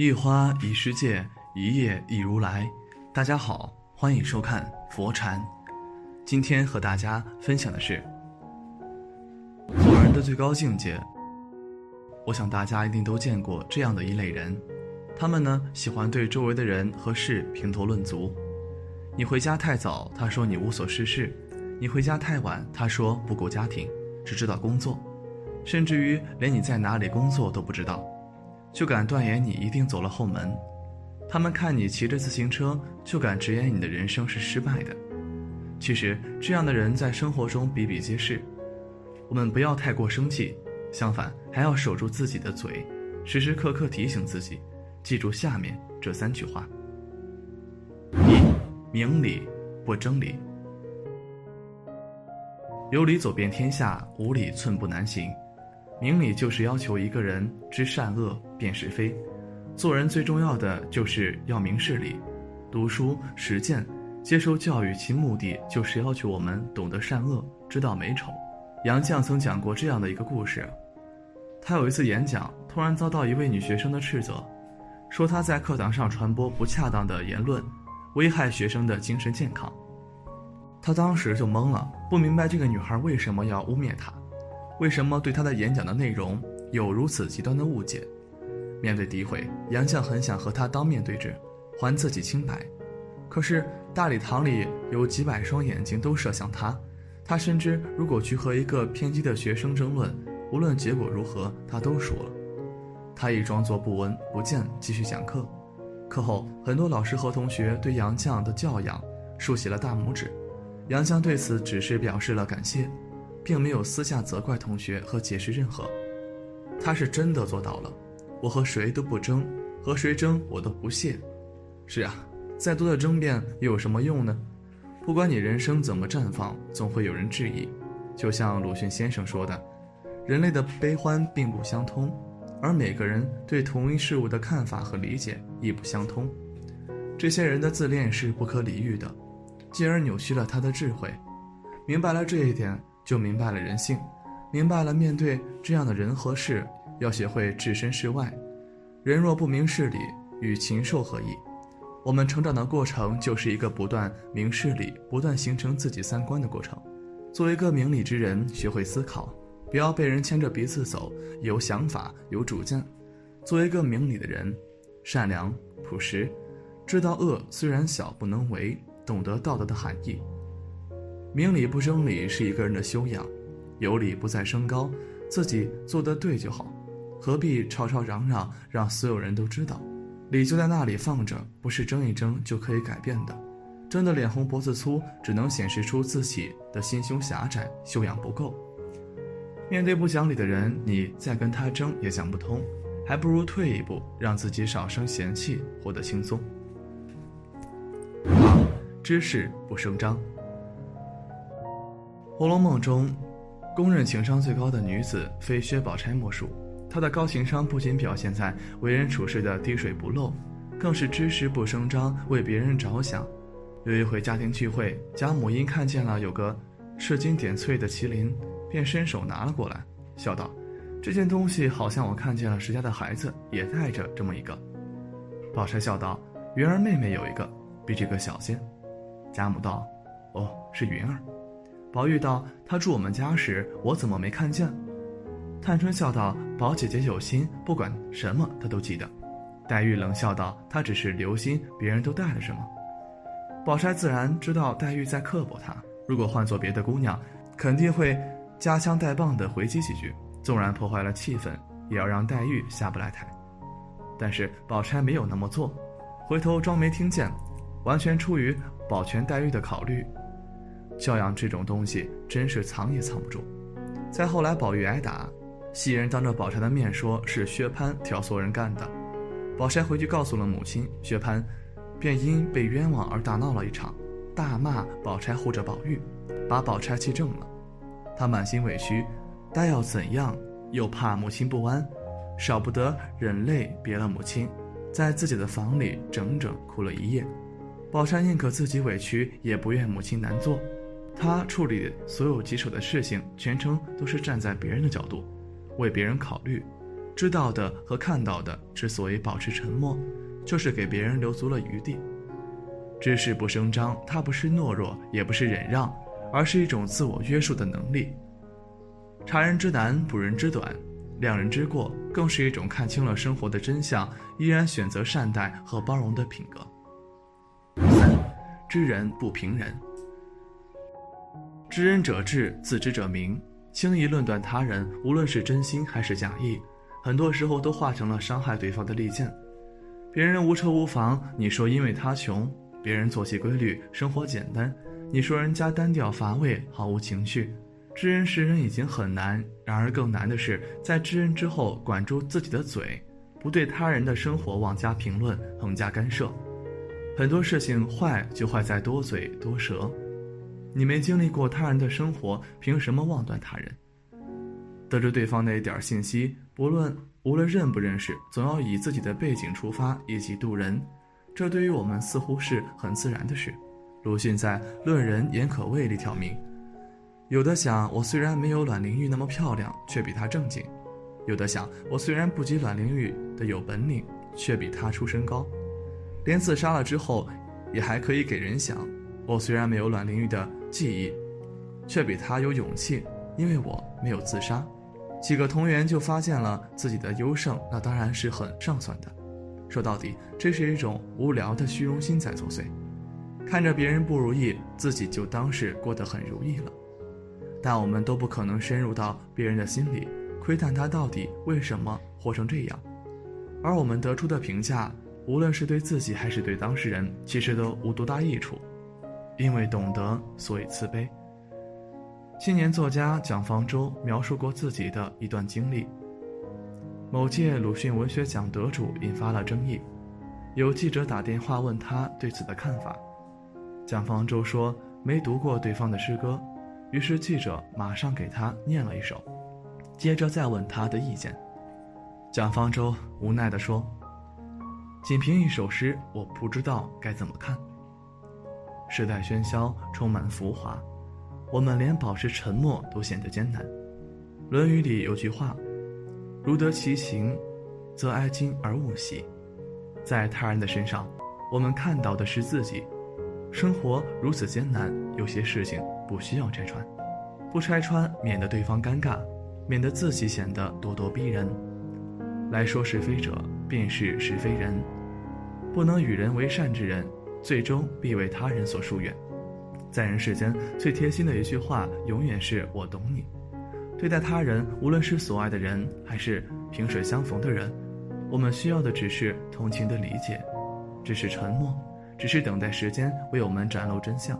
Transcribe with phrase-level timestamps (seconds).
[0.00, 1.22] 一花一世界，
[1.54, 2.66] 一叶一如来。
[3.12, 5.46] 大家好，欢迎收看佛禅。
[6.24, 8.02] 今天和大家分享的是
[9.84, 10.98] 做人的最高境界。
[12.26, 14.58] 我想大家一定都见过这样的一类人，
[15.14, 18.34] 他们呢喜欢对周围的人和事评头论足。
[19.18, 21.28] 你回家太早，他说你无所事事；
[21.78, 23.86] 你回家太晚，他说不顾家庭，
[24.24, 24.98] 只知道工作，
[25.62, 28.02] 甚至于连你在哪里工作都不知道。
[28.72, 30.50] 就敢断言你一定走了后门，
[31.28, 34.96] 他们看你骑着自行车，就敢直言你的人生是失败的。
[35.78, 38.42] 其实这样的人在生活中比比皆是，
[39.28, 40.56] 我们不要太过生气，
[40.92, 42.86] 相反还要守住自己的嘴，
[43.24, 44.60] 时时刻刻提醒自己，
[45.02, 46.68] 记住下面这三句话：
[48.12, 48.40] 一，
[48.92, 49.42] 明理
[49.84, 50.34] 不争理，
[52.92, 55.30] 有理走遍天下，无理寸步难行。
[56.00, 59.14] 明理就是要求一个人知善恶、辨是非。
[59.76, 62.18] 做人最重要的就是要明事理。
[62.72, 63.86] 读书、实践、
[64.22, 68.32] 接受教育，其目的就是要求我们懂得善恶，知道美丑。
[68.86, 70.66] 杨绛曾讲过这样的一个故事：
[71.60, 74.42] 他有一次演讲，突然遭到一位女学生的斥责，
[75.10, 77.62] 说他在课堂上传播不恰当的言论，
[78.14, 79.70] 危害学生的精神健康。
[80.80, 84.10] 他当时就懵了，不明白这个女孩为什么要污蔑他。
[84.80, 86.42] 为什么对他的演讲的内容
[86.72, 88.02] 有如此极端的误解？
[88.82, 91.36] 面对诋毁，杨绛很想和他当面对质，
[91.78, 92.66] 还自己清白。
[93.28, 96.74] 可是大礼堂里有几百双眼睛都射向他，
[97.22, 100.16] 他深知如果去和一个偏激的学生争论，
[100.50, 102.30] 无论结果如何，他都输了。
[103.14, 105.46] 他亦装作不闻不见，继续讲课。
[106.08, 108.98] 课后，很多老师和同学对杨绛的教养
[109.36, 110.32] 竖起了大拇指，
[110.88, 112.90] 杨绛对此只是表示了感谢。
[113.42, 115.88] 并没有私下责怪同学和解释任何，
[116.80, 117.92] 他是真的做到了。
[118.42, 119.46] 我和谁都不争，
[119.82, 121.18] 和谁争我都不屑。
[121.86, 122.14] 是啊，
[122.56, 124.38] 再多的争辩又有什么用呢？
[125.04, 127.68] 不管你人生怎么绽放，总会有人质疑。
[128.16, 129.62] 就像鲁迅先生说的
[130.26, 132.14] ：“人类的悲欢并不相通，
[132.60, 136.28] 而每个人对同一事物的看法和理解亦不相通。
[137.16, 139.10] 这些人的自恋是不可理喻的，
[139.72, 141.12] 进而扭曲了他的智慧。
[141.86, 142.78] 明白了这一点。”
[143.10, 143.98] 就明白了人性，
[144.52, 146.64] 明白了面对这样的人和事，
[147.00, 148.32] 要学会置身事外。
[149.02, 149.98] 人若不明事理，
[150.40, 151.34] 与禽兽何异？
[152.04, 156.80] 我们成长的过程就是一个不断明事理、不断形成自己三观的过程。
[157.32, 159.34] 做一个明理之人，学会思考，
[159.72, 162.80] 不要被人牵着鼻子走，有想法、有主见。
[163.44, 164.56] 做一个明理的人，
[165.02, 165.52] 善良、
[165.82, 166.30] 朴实，
[166.86, 170.22] 知道恶虽然小不能为，懂得道德的含义。
[171.32, 173.24] 明理不争理是一个人的修养，
[173.78, 174.90] 有理不在声高，
[175.28, 176.66] 自己做得对就好，
[177.20, 179.80] 何必吵吵嚷嚷让所有人都知道？
[180.30, 183.38] 理就在那里放着，不是争一争就可以改变的。
[183.88, 188.54] 争得脸红脖子粗，只能显示出自己的心胸狭窄，修养不够。
[189.68, 192.60] 面对不讲理的人，你再跟他争也讲不通，
[193.06, 196.40] 还不如退一步，让自己少生嫌弃，活得轻松。
[199.00, 200.16] 知事不声张。
[202.40, 203.06] 《红楼梦》中，
[203.76, 206.48] 公认情商最高的女子非薛宝钗莫属。
[206.88, 210.32] 她的高情商不仅表现在为人处事的滴水不漏，
[210.78, 213.26] 更是知识不声张，为别人着想。
[213.84, 216.58] 有一回家庭聚会，贾母因看见了有个
[216.98, 218.34] 赤金点翠的麒麟，
[218.70, 219.84] 便伸手拿了过来，
[220.16, 220.50] 笑道
[221.02, 224.58] ：“这件东西好像我看见了石家的孩子也带着这么一个。”
[225.52, 226.18] 宝钗笑道
[226.56, 227.46] ：“云儿妹妹有一个，
[227.84, 228.58] 比这个小些。”
[229.30, 229.86] 贾母道
[230.32, 231.18] ：“哦，是云儿。”
[231.92, 234.72] 宝玉道：“他住我们家时，我怎么没看见？”
[235.60, 239.08] 探春笑道：“宝姐姐有心，不管什么她都记得。”
[239.68, 242.58] 黛玉冷笑道：“她只是留心，别人都带了什么。”
[243.66, 245.76] 宝钗自然知道黛玉在刻薄她。
[246.08, 247.18] 如果换做别的姑娘，
[247.56, 248.18] 肯定会
[248.58, 251.50] 夹枪带棒的回击几句，纵然破坏了气氛，
[251.88, 253.28] 也要让黛玉下不来台。
[254.18, 255.74] 但是宝钗没有那么做，
[256.26, 257.30] 回头装没听见，
[257.84, 258.56] 完全出于
[258.88, 260.04] 保全黛玉的考虑。
[261.00, 263.42] 教养这种东西，真是藏也藏不住。
[264.12, 265.28] 再后来，宝玉挨打，
[265.72, 268.88] 袭人当着宝钗的面说是薛蟠挑唆人干的。
[269.56, 271.42] 宝钗回去告诉了母亲，薛蟠
[271.98, 273.94] 便因被冤枉而大闹了一场，
[274.34, 276.00] 大骂宝钗护着宝玉，
[276.48, 277.46] 把宝钗气正了。
[278.16, 279.04] 他满心委屈，
[279.54, 280.36] 但要怎样，
[280.70, 281.86] 又怕母亲不安，
[282.38, 284.48] 少不得忍泪别了母亲，
[284.92, 287.26] 在自己的房里整整哭了一夜。
[287.90, 290.58] 宝钗宁可自己委屈，也不愿母亲难做。
[291.22, 295.22] 他处理所有棘手的事情，全程都是站在别人的角度，
[295.76, 296.64] 为别人考虑，
[297.14, 299.98] 知道的和看到的之所以保持沉默，
[300.46, 301.98] 就是给别人留足了余地。
[303.02, 305.94] 知识不声张，它不是懦弱，也不是忍让，
[306.32, 308.08] 而是一种自我约束的能力。
[309.26, 310.74] 察人之难，补人之短，
[311.20, 314.08] 谅人之过，更是一种看清了生活的真相，
[314.38, 316.66] 依然选择善待和包容的品格。
[317.90, 318.10] 三，
[318.70, 319.78] 知人不评人。
[321.70, 323.40] 知人者智，自知者明。
[323.72, 326.60] 轻易论断他人，无论是真心还是假意，
[327.04, 329.32] 很多时候都化成了伤害对方的利剑。
[330.12, 332.50] 别人无车无房，你说因为他穷；
[332.82, 334.74] 别人作息规律，生活简单，
[335.12, 337.54] 你说人家单调乏味，毫无情趣。
[337.94, 343.00] 知人识人已经很难，然而更难的是在知人之后管住自己的嘴，
[343.38, 346.28] 不对他人的生活妄加评论、横加干涉。
[347.16, 349.88] 很多事情坏就坏在多嘴多舌。
[350.74, 353.76] 你没经历过他人的生活，凭什么妄断他人？
[354.88, 360.80] 得知对方那一点信息，不论无论认不认识，总要以自己的背景出发，以己度人，
[361.34, 363.54] 这对于我们似乎是很自然的事。
[364.04, 366.36] 鲁迅在《论人言可畏》里挑明。
[367.28, 370.64] 有的想，我虽然没有阮玲玉那么漂亮，却比她正经；
[371.26, 375.46] 有的想，我虽然不及阮玲玉的有本领，却比她出身高。
[376.24, 377.28] 连自杀了之后，
[377.72, 378.76] 也还可以给人想，
[379.30, 381.12] 我虽然没有阮玲玉的记忆，
[381.86, 383.04] 却比她有勇气，
[383.38, 384.66] 因为我没有自杀。
[385.22, 389.06] 几个同源就发现了自己的优胜，那当然是很上算的。
[389.68, 392.64] 说到底，这是一种无聊的虚荣心在作祟，
[393.46, 396.72] 看着别人不如意，自己就当是过得很如意了。
[397.62, 400.08] 但我们都不可能深入到别人的心里，
[400.42, 402.80] 窥探他到底为什么活成这样，
[403.62, 404.92] 而我们得出的评价，
[405.24, 408.60] 无论是对自己还是对当事人，其实都无多大益处。
[409.40, 411.08] 因为懂得，所以慈悲。
[412.38, 415.86] 青年作家蒋方舟描述过自己的一段经历：
[417.10, 419.80] 某届鲁迅文学奖得主引发了争议，
[420.54, 422.94] 有记者打电话问他对此的看法，
[423.86, 426.38] 蒋方舟说没读过对方的诗歌。
[426.92, 429.22] 于是记者马上给他念了一首，
[429.96, 431.34] 接着再问他的意见。
[432.30, 433.82] 蒋方舟无奈地说
[435.02, 437.56] ：“仅凭一首诗，我不知道该怎么看。
[438.90, 440.76] 时代喧嚣，充满浮华，
[441.52, 443.64] 我们连保持沉默都显得艰难。”
[444.50, 445.56] 《论语》里有句话
[446.44, 447.38] ：“如得其情，
[447.96, 449.24] 则哀今而勿喜。”
[450.04, 451.08] 在他人的身上，
[451.52, 452.82] 我们看到的是自己。
[453.52, 455.80] 生活如此艰难，有些事情。
[456.08, 456.84] 不需要拆穿，
[457.52, 459.20] 不拆穿，免得对方尴尬，
[459.68, 461.48] 免得自己显得咄咄逼人。
[462.50, 464.74] 来说是非者，便是是非人。
[465.72, 467.06] 不能与人为善之人，
[467.42, 469.14] 最终必为他人所疏远。
[469.90, 473.24] 在人世间，最贴心的一句话，永远是我懂你。
[473.98, 477.72] 对待他人，无论是所爱的人，还是萍水相逢的人，
[478.30, 480.40] 我们需要的只是同情的理解，
[481.04, 481.76] 只是沉默，
[482.16, 484.38] 只是等待时间为我们展露真相。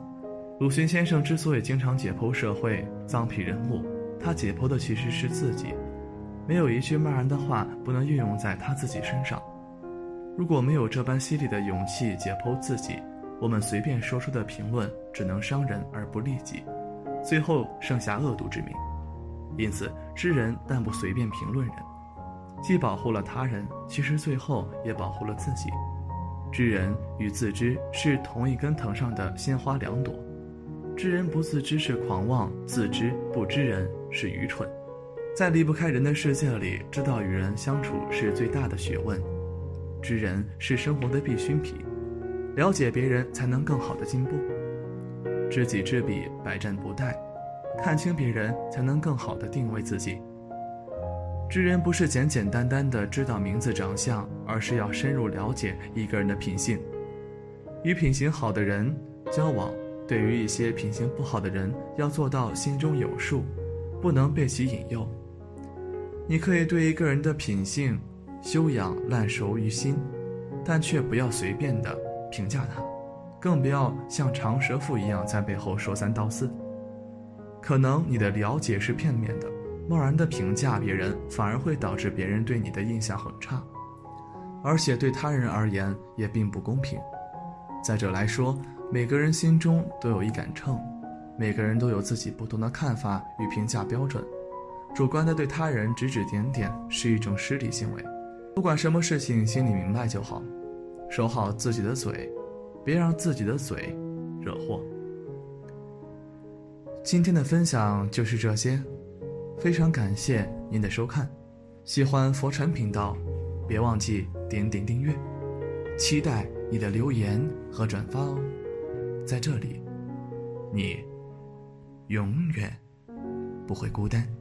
[0.61, 3.83] 鲁迅先生之所以经常解剖社会脏痞人物，
[4.21, 5.75] 他解剖的其实是自己。
[6.47, 9.43] 没有一句骂人的话不能运用在他自己身上。
[10.37, 12.95] 如果没有这般犀利的勇气解剖自己，
[13.41, 16.63] 我们随便说出的评论只能伤人而不利己，
[17.23, 18.73] 最后剩下恶毒之名。
[19.59, 21.77] 因此，知人但不随便评论人，
[22.63, 25.69] 既保护了他人，其实最后也保护了自己。
[26.53, 30.15] 知人与自知是同一根藤上的鲜花两朵。
[30.97, 34.69] 知人不自知是狂妄，自知不知人是愚蠢。
[35.37, 39.21] 在离不开人的世界里，知道与人相处是最大的学问。
[40.03, 41.77] 知人是生活的必需品，
[42.57, 44.31] 了解别人才能更好的进步。
[45.51, 47.15] 知己知彼，百战不殆。
[47.83, 50.19] 看清别人，才能更好的定位自己。
[51.49, 56.79] 知人不是简简单单的知道名字长相，而是要深入了解一个人的品性。
[57.83, 58.95] 与品行好的人
[59.31, 59.73] 交往。
[60.07, 63.45] 对于一些品行不好的人，要做到心中有数，
[64.03, 65.09] 不能被其引诱。
[66.27, 67.97] 你可以对一个人的品性、
[68.41, 69.97] 修养烂熟于心，
[70.65, 71.97] 但却不要随便的
[72.31, 72.83] 评价他，
[73.41, 76.51] 更不要像长舌妇一样在背后说三道四。
[77.61, 79.47] 可能你的了解是片面的，
[79.89, 83.63] 贸然的评价别人，反而会导致别人对你的印象很差，
[84.63, 86.99] 而且对他人而言也并不公平。
[87.83, 88.59] 再者来说。
[88.93, 90.77] 每个人心中都有一杆秤，
[91.39, 94.21] 每个人都有自己不同的看法与评价标准，
[94.93, 98.05] 主观的对他人指指点点是一种失礼行为。
[98.55, 100.43] 不管什么事情，心里明白就好，
[101.09, 102.31] 守好自己的嘴，
[102.85, 103.97] 别让自己的嘴
[104.41, 104.83] 惹祸。
[107.03, 108.83] 今天的分享就是这些，
[109.59, 111.31] 非常感谢您的收看。
[111.85, 113.17] 喜欢佛传频道，
[113.67, 115.15] 别忘记点点订阅，
[115.97, 117.41] 期待你的留言
[117.73, 118.39] 和转发哦。
[119.27, 119.81] 在这里，
[120.73, 120.99] 你
[122.09, 122.71] 永远
[123.67, 124.40] 不会孤单。